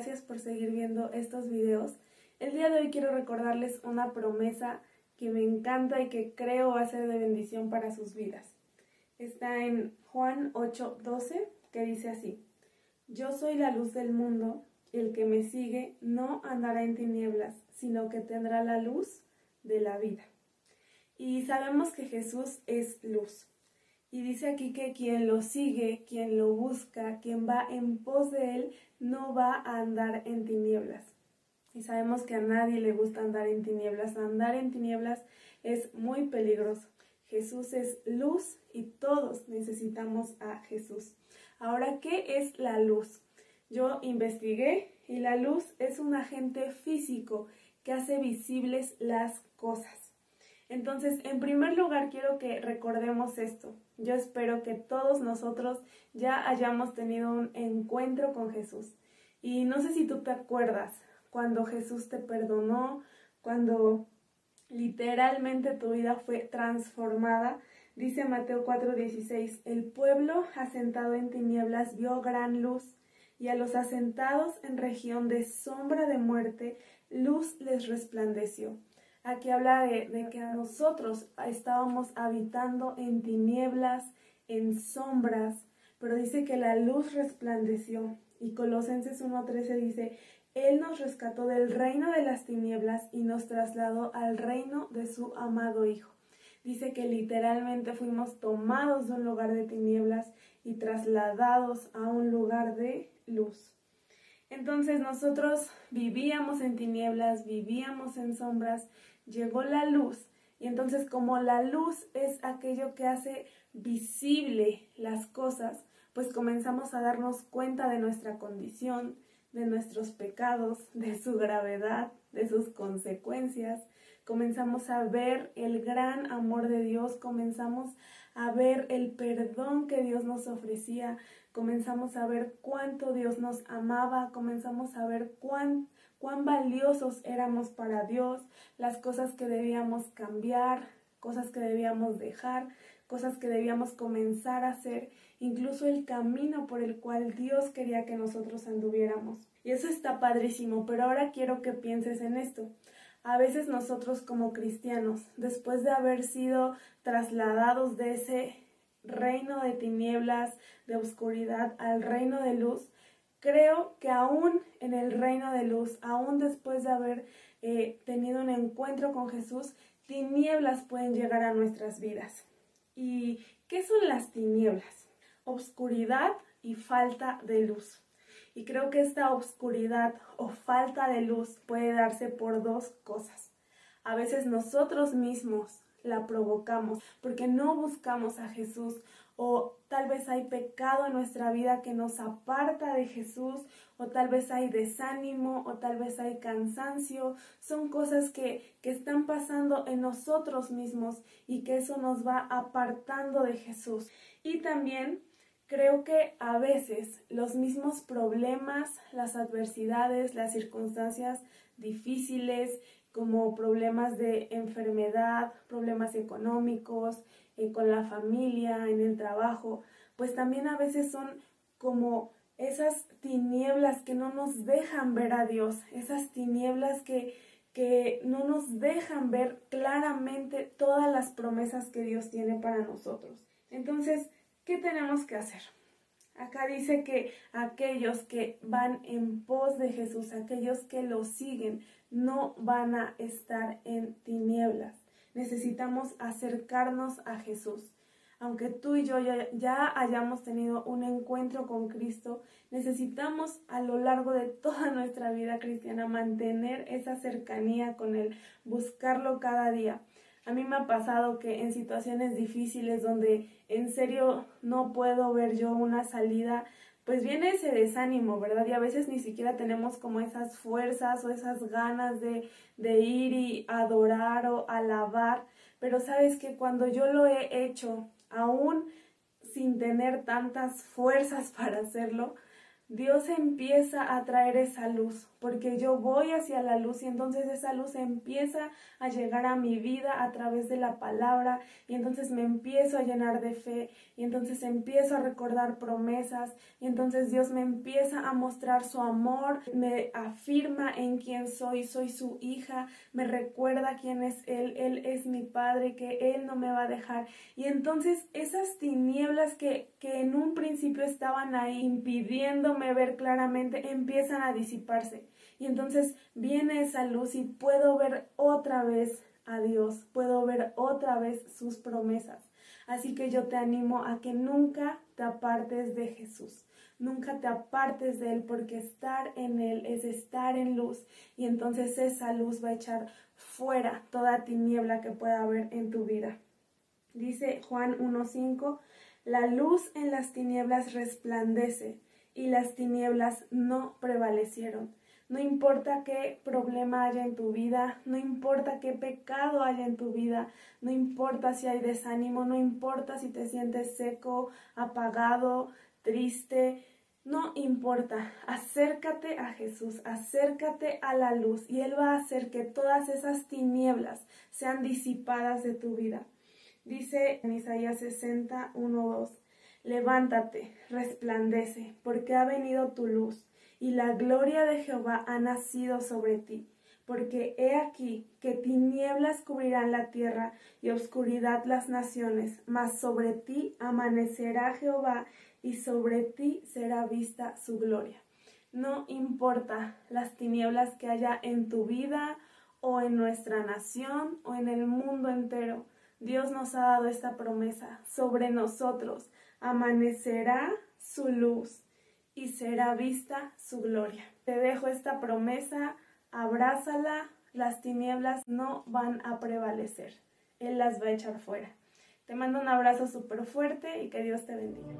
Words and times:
gracias 0.00 0.22
por 0.22 0.38
seguir 0.38 0.70
viendo 0.70 1.12
estos 1.12 1.50
videos. 1.50 1.98
El 2.38 2.52
día 2.52 2.70
de 2.70 2.80
hoy 2.80 2.90
quiero 2.90 3.12
recordarles 3.12 3.80
una 3.84 4.12
promesa 4.12 4.80
que 5.18 5.30
me 5.30 5.42
encanta 5.42 6.00
y 6.00 6.08
que 6.08 6.32
creo 6.34 6.70
va 6.70 6.80
a 6.80 6.86
ser 6.86 7.06
de 7.06 7.18
bendición 7.18 7.68
para 7.68 7.90
sus 7.90 8.14
vidas. 8.14 8.54
Está 9.18 9.64
en 9.64 9.94
Juan 10.06 10.52
8:12 10.54 11.48
que 11.70 11.84
dice 11.84 12.08
así, 12.08 12.42
Yo 13.08 13.32
soy 13.32 13.56
la 13.56 13.72
luz 13.72 13.92
del 13.92 14.12
mundo, 14.12 14.64
el 14.92 15.12
que 15.12 15.26
me 15.26 15.42
sigue 15.42 15.96
no 16.00 16.40
andará 16.44 16.82
en 16.82 16.94
tinieblas, 16.94 17.54
sino 17.80 18.08
que 18.10 18.20
tendrá 18.20 18.62
la 18.62 18.78
luz 18.78 19.22
de 19.62 19.80
la 19.80 19.98
vida. 19.98 20.22
Y 21.16 21.42
sabemos 21.42 21.90
que 21.92 22.04
Jesús 22.04 22.60
es 22.66 23.02
luz. 23.02 23.46
Y 24.10 24.22
dice 24.22 24.48
aquí 24.48 24.72
que 24.72 24.92
quien 24.92 25.26
lo 25.26 25.40
sigue, 25.40 26.04
quien 26.06 26.36
lo 26.36 26.52
busca, 26.52 27.20
quien 27.20 27.48
va 27.48 27.66
en 27.70 27.98
pos 27.98 28.30
de 28.32 28.56
él, 28.56 28.72
no 28.98 29.34
va 29.34 29.54
a 29.54 29.80
andar 29.80 30.22
en 30.26 30.44
tinieblas. 30.44 31.14
Y 31.74 31.82
sabemos 31.82 32.22
que 32.22 32.34
a 32.34 32.40
nadie 32.40 32.80
le 32.80 32.92
gusta 32.92 33.20
andar 33.20 33.46
en 33.48 33.62
tinieblas. 33.62 34.16
Andar 34.16 34.56
en 34.56 34.72
tinieblas 34.72 35.22
es 35.62 35.94
muy 35.94 36.26
peligroso. 36.26 36.88
Jesús 37.28 37.72
es 37.72 38.00
luz 38.04 38.58
y 38.72 38.84
todos 38.84 39.48
necesitamos 39.48 40.34
a 40.40 40.58
Jesús. 40.64 41.14
Ahora, 41.60 42.00
¿qué 42.00 42.38
es 42.38 42.58
la 42.58 42.80
luz? 42.80 43.22
Yo 43.68 44.00
investigué 44.02 44.96
y 45.06 45.20
la 45.20 45.36
luz 45.36 45.64
es 45.78 46.00
un 46.00 46.16
agente 46.16 46.72
físico 46.72 47.46
que 47.82 47.92
hace 47.92 48.18
visibles 48.18 48.96
las 48.98 49.40
cosas. 49.56 50.14
Entonces, 50.68 51.18
en 51.24 51.40
primer 51.40 51.76
lugar, 51.76 52.10
quiero 52.10 52.38
que 52.38 52.60
recordemos 52.60 53.38
esto. 53.38 53.76
Yo 53.96 54.14
espero 54.14 54.62
que 54.62 54.74
todos 54.74 55.20
nosotros 55.20 55.82
ya 56.12 56.48
hayamos 56.48 56.94
tenido 56.94 57.32
un 57.32 57.50
encuentro 57.54 58.32
con 58.32 58.50
Jesús. 58.50 58.96
Y 59.42 59.64
no 59.64 59.80
sé 59.80 59.92
si 59.92 60.06
tú 60.06 60.22
te 60.22 60.30
acuerdas 60.30 61.00
cuando 61.30 61.64
Jesús 61.64 62.08
te 62.08 62.18
perdonó, 62.18 63.02
cuando 63.40 64.06
literalmente 64.68 65.72
tu 65.72 65.90
vida 65.90 66.14
fue 66.14 66.38
transformada. 66.38 67.58
Dice 67.96 68.24
Mateo 68.24 68.64
4:16, 68.64 69.62
el 69.64 69.84
pueblo 69.84 70.44
asentado 70.54 71.14
en 71.14 71.30
tinieblas 71.30 71.96
vio 71.96 72.20
gran 72.20 72.62
luz, 72.62 72.96
y 73.38 73.48
a 73.48 73.54
los 73.54 73.74
asentados 73.74 74.60
en 74.62 74.76
región 74.76 75.28
de 75.28 75.44
sombra 75.44 76.06
de 76.06 76.18
muerte, 76.18 76.78
luz 77.10 77.60
les 77.60 77.88
resplandeció. 77.88 78.78
Aquí 79.22 79.50
habla 79.50 79.82
de, 79.82 80.28
que 80.30 80.40
nosotros 80.40 81.26
estábamos 81.46 82.10
habitando 82.14 82.94
en 82.96 83.22
tinieblas, 83.22 84.12
en 84.48 84.80
sombras, 84.80 85.66
pero 85.98 86.16
dice 86.16 86.44
que 86.44 86.56
la 86.56 86.76
luz 86.76 87.12
resplandeció. 87.12 88.18
Y 88.38 88.54
Colosenses 88.54 89.22
1.13 89.22 89.76
dice, 89.76 90.18
Él 90.54 90.80
nos 90.80 90.98
rescató 90.98 91.46
del 91.46 91.70
reino 91.70 92.12
de 92.12 92.22
las 92.22 92.46
tinieblas 92.46 93.08
y 93.12 93.24
nos 93.24 93.46
trasladó 93.46 94.14
al 94.14 94.38
reino 94.38 94.88
de 94.90 95.06
su 95.06 95.34
amado 95.36 95.84
Hijo. 95.84 96.14
Dice 96.64 96.94
que 96.94 97.06
literalmente 97.06 97.92
fuimos 97.92 98.40
tomados 98.40 99.08
de 99.08 99.14
un 99.14 99.24
lugar 99.24 99.52
de 99.52 99.64
tinieblas 99.64 100.32
y 100.64 100.74
trasladados 100.74 101.90
a 101.94 102.08
un 102.08 102.30
lugar 102.30 102.76
de 102.76 103.12
luz. 103.26 103.79
Entonces 104.50 104.98
nosotros 104.98 105.70
vivíamos 105.90 106.60
en 106.60 106.76
tinieblas, 106.76 107.46
vivíamos 107.46 108.16
en 108.16 108.36
sombras, 108.36 108.88
llegó 109.24 109.62
la 109.62 109.86
luz 109.86 110.28
y 110.58 110.66
entonces 110.66 111.08
como 111.08 111.38
la 111.38 111.62
luz 111.62 112.08
es 112.14 112.38
aquello 112.42 112.94
que 112.94 113.06
hace 113.06 113.46
visible 113.72 114.90
las 114.96 115.26
cosas, 115.26 115.84
pues 116.12 116.32
comenzamos 116.32 116.92
a 116.94 117.00
darnos 117.00 117.42
cuenta 117.44 117.88
de 117.88 117.98
nuestra 117.98 118.38
condición, 118.38 119.16
de 119.52 119.66
nuestros 119.66 120.10
pecados, 120.10 120.90
de 120.94 121.16
su 121.16 121.38
gravedad, 121.38 122.12
de 122.32 122.48
sus 122.48 122.68
consecuencias. 122.68 123.82
Comenzamos 124.24 124.90
a 124.90 125.04
ver 125.04 125.52
el 125.56 125.84
gran 125.84 126.30
amor 126.30 126.68
de 126.68 126.82
Dios, 126.82 127.16
comenzamos 127.16 127.96
a 128.34 128.52
ver 128.52 128.86
el 128.90 129.12
perdón 129.12 129.86
que 129.86 130.02
Dios 130.02 130.24
nos 130.24 130.46
ofrecía, 130.46 131.18
comenzamos 131.52 132.16
a 132.16 132.26
ver 132.26 132.56
cuánto 132.62 133.12
Dios 133.12 133.38
nos 133.38 133.64
amaba, 133.68 134.30
comenzamos 134.32 134.96
a 134.96 135.06
ver 135.06 135.34
cuán, 135.40 135.88
cuán 136.18 136.44
valiosos 136.44 137.20
éramos 137.24 137.70
para 137.70 138.04
Dios, 138.04 138.42
las 138.78 138.98
cosas 138.98 139.32
que 139.32 139.48
debíamos 139.48 140.06
cambiar, 140.14 140.88
cosas 141.18 141.50
que 141.50 141.60
debíamos 141.60 142.18
dejar, 142.18 142.68
cosas 143.06 143.38
que 143.38 143.48
debíamos 143.48 143.92
comenzar 143.92 144.64
a 144.64 144.70
hacer, 144.70 145.10
incluso 145.40 145.86
el 145.86 146.04
camino 146.04 146.66
por 146.66 146.82
el 146.82 147.00
cual 147.00 147.34
Dios 147.34 147.70
quería 147.70 148.04
que 148.04 148.16
nosotros 148.16 148.66
anduviéramos. 148.66 149.40
Y 149.64 149.72
eso 149.72 149.88
está 149.88 150.20
padrísimo, 150.20 150.86
pero 150.86 151.04
ahora 151.04 151.32
quiero 151.32 151.60
que 151.60 151.72
pienses 151.72 152.20
en 152.20 152.36
esto. 152.36 152.70
A 153.22 153.36
veces 153.36 153.68
nosotros 153.68 154.22
como 154.22 154.52
cristianos, 154.52 155.30
después 155.36 155.82
de 155.82 155.90
haber 155.90 156.22
sido 156.22 156.74
trasladados 157.02 157.96
de 157.98 158.14
ese 158.14 158.59
reino 159.02 159.62
de 159.62 159.72
tinieblas, 159.72 160.56
de 160.86 160.96
oscuridad, 160.96 161.74
al 161.78 162.02
reino 162.02 162.42
de 162.42 162.54
luz, 162.54 162.90
creo 163.40 163.96
que 164.00 164.10
aún 164.10 164.60
en 164.80 164.94
el 164.94 165.12
reino 165.12 165.52
de 165.52 165.64
luz, 165.64 165.98
aún 166.02 166.38
después 166.38 166.84
de 166.84 166.90
haber 166.90 167.26
eh, 167.62 168.00
tenido 168.06 168.40
un 168.40 168.50
encuentro 168.50 169.12
con 169.12 169.28
Jesús, 169.28 169.74
tinieblas 170.06 170.82
pueden 170.84 171.14
llegar 171.14 171.42
a 171.42 171.54
nuestras 171.54 172.00
vidas. 172.00 172.44
¿Y 172.94 173.44
qué 173.68 173.82
son 173.82 174.08
las 174.08 174.32
tinieblas? 174.32 175.08
Obscuridad 175.44 176.32
y 176.62 176.74
falta 176.74 177.40
de 177.44 177.66
luz. 177.66 178.02
Y 178.54 178.64
creo 178.64 178.90
que 178.90 179.00
esta 179.00 179.32
obscuridad 179.32 180.14
o 180.36 180.48
falta 180.48 181.08
de 181.08 181.22
luz 181.22 181.60
puede 181.66 181.92
darse 181.92 182.28
por 182.28 182.62
dos 182.62 182.90
cosas. 183.04 183.52
A 184.02 184.14
veces 184.14 184.46
nosotros 184.46 185.14
mismos 185.14 185.82
la 186.02 186.26
provocamos 186.26 187.02
porque 187.20 187.48
no 187.48 187.76
buscamos 187.76 188.38
a 188.38 188.48
Jesús 188.48 189.02
o 189.42 189.78
tal 189.88 190.06
vez 190.08 190.28
hay 190.28 190.44
pecado 190.44 191.06
en 191.06 191.14
nuestra 191.14 191.50
vida 191.50 191.80
que 191.80 191.94
nos 191.94 192.20
aparta 192.20 192.94
de 192.94 193.06
Jesús 193.06 193.62
o 193.96 194.08
tal 194.08 194.28
vez 194.28 194.50
hay 194.50 194.68
desánimo 194.68 195.64
o 195.66 195.78
tal 195.78 195.98
vez 195.98 196.20
hay 196.20 196.40
cansancio. 196.40 197.36
Son 197.58 197.88
cosas 197.88 198.30
que, 198.30 198.76
que 198.82 198.90
están 198.90 199.24
pasando 199.24 199.86
en 199.86 200.02
nosotros 200.02 200.70
mismos 200.70 201.22
y 201.46 201.64
que 201.64 201.78
eso 201.78 201.96
nos 201.96 202.26
va 202.26 202.48
apartando 202.50 203.42
de 203.42 203.54
Jesús. 203.54 204.10
Y 204.42 204.60
también 204.60 205.22
creo 205.66 206.04
que 206.04 206.36
a 206.38 206.58
veces 206.58 207.22
los 207.30 207.54
mismos 207.54 208.02
problemas, 208.02 208.90
las 209.12 209.36
adversidades, 209.36 210.34
las 210.34 210.52
circunstancias 210.52 211.42
difíciles, 211.78 212.78
como 213.12 213.54
problemas 213.54 214.18
de 214.18 214.48
enfermedad, 214.50 215.52
problemas 215.68 216.14
económicos, 216.14 217.22
eh, 217.56 217.72
con 217.72 217.90
la 217.90 218.04
familia, 218.04 218.88
en 218.88 219.00
el 219.00 219.16
trabajo, 219.16 219.82
pues 220.16 220.34
también 220.34 220.68
a 220.68 220.76
veces 220.76 221.10
son 221.10 221.42
como 221.78 222.32
esas 222.58 223.06
tinieblas 223.20 224.02
que 224.02 224.14
no 224.14 224.32
nos 224.32 224.64
dejan 224.64 225.14
ver 225.14 225.32
a 225.32 225.46
Dios, 225.46 225.78
esas 225.92 226.30
tinieblas 226.30 227.02
que, 227.02 227.34
que 227.72 228.20
no 228.24 228.44
nos 228.44 228.80
dejan 228.80 229.30
ver 229.30 229.62
claramente 229.70 230.72
todas 230.76 231.10
las 231.10 231.30
promesas 231.32 231.88
que 231.88 232.02
Dios 232.02 232.30
tiene 232.30 232.58
para 232.60 232.78
nosotros. 232.78 233.44
Entonces, 233.70 234.28
¿qué 234.64 234.78
tenemos 234.78 235.24
que 235.24 235.36
hacer? 235.36 235.62
Acá 236.40 236.66
dice 236.66 237.04
que 237.04 237.34
aquellos 237.52 238.20
que 238.20 238.58
van 238.62 239.00
en 239.04 239.44
pos 239.44 239.78
de 239.78 239.90
Jesús, 239.90 240.32
aquellos 240.32 240.80
que 240.84 241.02
lo 241.02 241.24
siguen, 241.24 241.80
no 242.10 242.54
van 242.56 242.94
a 242.94 243.14
estar 243.18 243.80
en 243.84 244.14
tinieblas. 244.22 244.96
Necesitamos 245.34 246.14
acercarnos 246.18 247.20
a 247.26 247.38
Jesús. 247.40 247.92
Aunque 248.38 248.70
tú 248.70 248.96
y 248.96 249.04
yo 249.04 249.18
ya, 249.52 249.92
hayamos 249.94 250.42
tenido 250.42 250.82
un 250.84 251.04
encuentro 251.04 251.66
con 251.66 251.88
Cristo, 251.88 252.42
necesitamos 252.70 253.60
a 253.68 253.82
lo 253.82 253.98
largo 253.98 254.32
de 254.32 254.46
toda 254.46 254.90
nuestra 254.90 255.30
vida 255.32 255.58
cristiana 255.58 256.08
mantener 256.08 256.86
esa 256.88 257.16
cercanía 257.16 257.98
con 257.98 258.16
Él, 258.16 258.34
buscarlo 258.64 259.40
cada 259.40 259.70
día. 259.70 260.00
A 260.46 260.52
mí 260.52 260.64
me 260.64 260.76
ha 260.76 260.86
pasado 260.86 261.38
que 261.38 261.62
en 261.62 261.72
situaciones 261.72 262.34
difíciles 262.36 263.02
donde 263.02 263.50
en 263.68 263.92
serio 263.92 264.46
no 264.62 264.92
puedo 264.92 265.32
ver 265.32 265.56
yo 265.56 265.72
una 265.72 266.04
salida, 266.04 266.64
pues 267.04 267.22
viene 267.22 267.50
ese 267.50 267.72
desánimo, 267.72 268.40
¿verdad? 268.40 268.66
Y 268.66 268.72
a 268.72 268.78
veces 268.78 269.08
ni 269.08 269.18
siquiera 269.18 269.56
tenemos 269.56 269.98
como 269.98 270.20
esas 270.20 270.56
fuerzas 270.58 271.24
o 271.24 271.30
esas 271.30 271.62
ganas 271.70 272.20
de, 272.20 272.48
de 272.76 273.00
ir 273.00 273.32
y 273.32 273.64
adorar 273.68 274.46
o 274.46 274.64
alabar, 274.68 275.44
pero 275.78 276.00
sabes 276.00 276.38
que 276.38 276.56
cuando 276.56 276.86
yo 276.86 277.12
lo 277.12 277.26
he 277.26 277.64
hecho, 277.64 278.10
aún 278.30 278.86
sin 279.42 279.78
tener 279.78 280.24
tantas 280.24 280.82
fuerzas 280.82 281.52
para 281.56 281.80
hacerlo, 281.80 282.34
Dios 282.92 283.28
empieza 283.28 284.16
a 284.16 284.24
traer 284.24 284.56
esa 284.56 284.88
luz, 284.88 285.28
porque 285.38 285.78
yo 285.78 285.98
voy 285.98 286.32
hacia 286.32 286.60
la 286.60 286.76
luz 286.76 287.04
y 287.04 287.06
entonces 287.06 287.48
esa 287.48 287.72
luz 287.72 287.94
empieza 287.94 288.72
a 288.98 289.08
llegar 289.08 289.46
a 289.46 289.54
mi 289.54 289.78
vida 289.78 290.24
a 290.24 290.32
través 290.32 290.68
de 290.68 290.76
la 290.76 290.98
palabra 290.98 291.60
y 291.86 291.94
entonces 291.94 292.32
me 292.32 292.42
empiezo 292.42 292.98
a 292.98 293.02
llenar 293.02 293.40
de 293.40 293.54
fe 293.54 293.90
y 294.16 294.24
entonces 294.24 294.64
empiezo 294.64 295.14
a 295.14 295.20
recordar 295.20 295.78
promesas 295.78 296.52
y 296.80 296.88
entonces 296.88 297.30
Dios 297.30 297.52
me 297.52 297.60
empieza 297.60 298.28
a 298.28 298.32
mostrar 298.32 298.82
su 298.82 299.00
amor, 299.00 299.60
me 299.72 300.10
afirma 300.12 300.90
en 300.90 301.18
quién 301.18 301.46
soy, 301.46 301.84
soy 301.84 302.08
su 302.08 302.38
hija, 302.40 302.88
me 303.12 303.24
recuerda 303.24 303.98
quién 304.00 304.24
es 304.24 304.42
Él, 304.48 304.74
Él 304.76 305.06
es 305.06 305.26
mi 305.26 305.44
Padre, 305.44 305.94
que 305.94 306.34
Él 306.34 306.44
no 306.44 306.56
me 306.56 306.72
va 306.72 306.82
a 306.82 306.88
dejar. 306.88 307.28
Y 307.54 307.66
entonces 307.66 308.26
esas 308.32 308.78
tinieblas 308.78 309.54
que, 309.54 309.92
que 310.00 310.22
en 310.22 310.34
un 310.34 310.54
principio 310.54 311.04
estaban 311.04 311.54
ahí 311.54 311.80
impidiendo 311.82 312.79
ver 312.94 313.16
claramente, 313.16 313.90
empiezan 313.90 314.42
a 314.42 314.52
disiparse. 314.52 315.28
Y 315.58 315.66
entonces 315.66 316.14
viene 316.34 316.82
esa 316.82 317.04
luz 317.04 317.34
y 317.34 317.44
puedo 317.44 317.96
ver 317.98 318.28
otra 318.36 318.82
vez 318.82 319.22
a 319.44 319.60
Dios, 319.60 320.06
puedo 320.12 320.44
ver 320.46 320.72
otra 320.76 321.18
vez 321.18 321.44
sus 321.52 321.76
promesas. 321.76 322.50
Así 322.86 323.14
que 323.14 323.30
yo 323.30 323.48
te 323.48 323.56
animo 323.56 324.04
a 324.04 324.20
que 324.20 324.32
nunca 324.32 324.98
te 325.14 325.22
apartes 325.22 325.94
de 325.94 326.08
Jesús. 326.08 326.66
Nunca 326.98 327.40
te 327.40 327.46
apartes 327.46 328.20
de 328.20 328.32
Él 328.32 328.42
porque 328.42 328.78
estar 328.78 329.32
en 329.36 329.60
Él 329.60 329.86
es 329.86 330.04
estar 330.04 330.58
en 330.58 330.76
luz 330.76 331.06
y 331.36 331.46
entonces 331.46 331.96
esa 331.98 332.32
luz 332.32 332.62
va 332.62 332.70
a 332.70 332.74
echar 332.74 333.12
fuera 333.34 334.02
toda 334.10 334.44
tiniebla 334.44 335.00
que 335.00 335.10
pueda 335.10 335.42
haber 335.42 335.68
en 335.72 335.90
tu 335.90 336.04
vida. 336.04 336.38
Dice 337.14 337.62
Juan 337.68 337.96
1.5, 337.98 338.80
la 339.24 339.46
luz 339.46 339.90
en 339.94 340.10
las 340.10 340.32
tinieblas 340.32 340.92
resplandece 340.92 341.98
y 342.34 342.48
las 342.48 342.74
tinieblas 342.74 343.44
no 343.50 343.96
prevalecieron. 344.00 344.94
No 345.28 345.38
importa 345.38 346.02
qué 346.04 346.40
problema 346.44 347.04
haya 347.04 347.24
en 347.24 347.36
tu 347.36 347.52
vida, 347.52 348.00
no 348.04 348.18
importa 348.18 348.80
qué 348.80 348.92
pecado 348.92 349.62
haya 349.62 349.86
en 349.86 349.96
tu 349.96 350.12
vida, 350.12 350.48
no 350.80 350.90
importa 350.90 351.54
si 351.54 351.68
hay 351.68 351.78
desánimo, 351.78 352.44
no 352.44 352.56
importa 352.56 353.16
si 353.16 353.28
te 353.28 353.46
sientes 353.46 353.96
seco, 353.96 354.50
apagado, 354.74 355.70
triste, 356.02 356.84
no 357.24 357.52
importa, 357.54 358.32
acércate 358.46 359.38
a 359.38 359.52
Jesús, 359.52 360.00
acércate 360.04 360.98
a 361.02 361.14
la 361.14 361.34
luz 361.34 361.68
y 361.68 361.82
Él 361.82 361.94
va 361.96 362.12
a 362.12 362.16
hacer 362.16 362.50
que 362.50 362.64
todas 362.64 363.08
esas 363.08 363.46
tinieblas 363.46 364.26
sean 364.50 364.82
disipadas 364.82 365.62
de 365.62 365.74
tu 365.74 365.94
vida. 365.94 366.26
Dice 366.84 367.40
en 367.44 367.52
Isaías 367.52 368.00
60, 368.00 368.72
2, 368.74 369.39
Levántate, 369.82 370.76
resplandece, 370.90 371.96
porque 372.02 372.34
ha 372.34 372.44
venido 372.44 372.92
tu 372.92 373.06
luz, 373.06 373.46
y 373.78 373.92
la 373.92 374.12
gloria 374.12 374.64
de 374.66 374.84
Jehová 374.84 375.24
ha 375.26 375.38
nacido 375.38 376.02
sobre 376.02 376.36
ti. 376.36 376.68
Porque 377.06 377.54
he 377.56 377.74
aquí 377.74 378.30
que 378.40 378.52
tinieblas 378.52 379.40
cubrirán 379.40 379.90
la 379.90 380.10
tierra 380.10 380.52
y 380.82 380.90
oscuridad 380.90 381.64
las 381.64 381.88
naciones, 381.88 382.60
mas 382.66 383.00
sobre 383.00 383.32
ti 383.32 383.74
amanecerá 383.80 384.74
Jehová 384.74 385.26
y 385.62 385.76
sobre 385.76 386.22
ti 386.22 386.62
será 386.66 387.06
vista 387.06 387.56
su 387.56 387.78
gloria. 387.78 388.22
No 388.72 389.06
importa 389.08 389.96
las 390.10 390.36
tinieblas 390.36 390.94
que 390.96 391.08
haya 391.08 391.40
en 391.42 391.68
tu 391.68 391.86
vida 391.86 392.36
o 392.80 393.00
en 393.00 393.16
nuestra 393.16 393.64
nación 393.64 394.38
o 394.44 394.54
en 394.54 394.68
el 394.68 394.86
mundo 394.86 395.30
entero, 395.30 395.86
Dios 396.20 396.52
nos 396.52 396.74
ha 396.74 396.80
dado 396.80 397.08
esta 397.08 397.36
promesa 397.36 398.00
sobre 398.06 398.50
nosotros 398.50 399.30
amanecerá 399.60 400.72
su 400.98 401.28
luz 401.28 401.84
y 402.34 402.48
será 402.48 402.94
vista 402.94 403.52
su 403.56 403.80
gloria. 403.80 404.24
Te 404.44 404.56
dejo 404.56 404.88
esta 404.88 405.20
promesa, 405.20 405.96
abrázala, 406.30 407.30
las 407.52 407.82
tinieblas 407.82 408.46
no 408.46 408.84
van 408.86 409.24
a 409.26 409.40
prevalecer, 409.40 410.14
Él 410.58 410.78
las 410.78 411.02
va 411.02 411.06
a 411.06 411.12
echar 411.12 411.38
fuera. 411.38 411.70
Te 412.26 412.34
mando 412.34 412.60
un 412.60 412.68
abrazo 412.68 413.06
súper 413.06 413.44
fuerte 413.44 414.02
y 414.04 414.10
que 414.10 414.22
Dios 414.22 414.46
te 414.46 414.54
bendiga. 414.54 414.94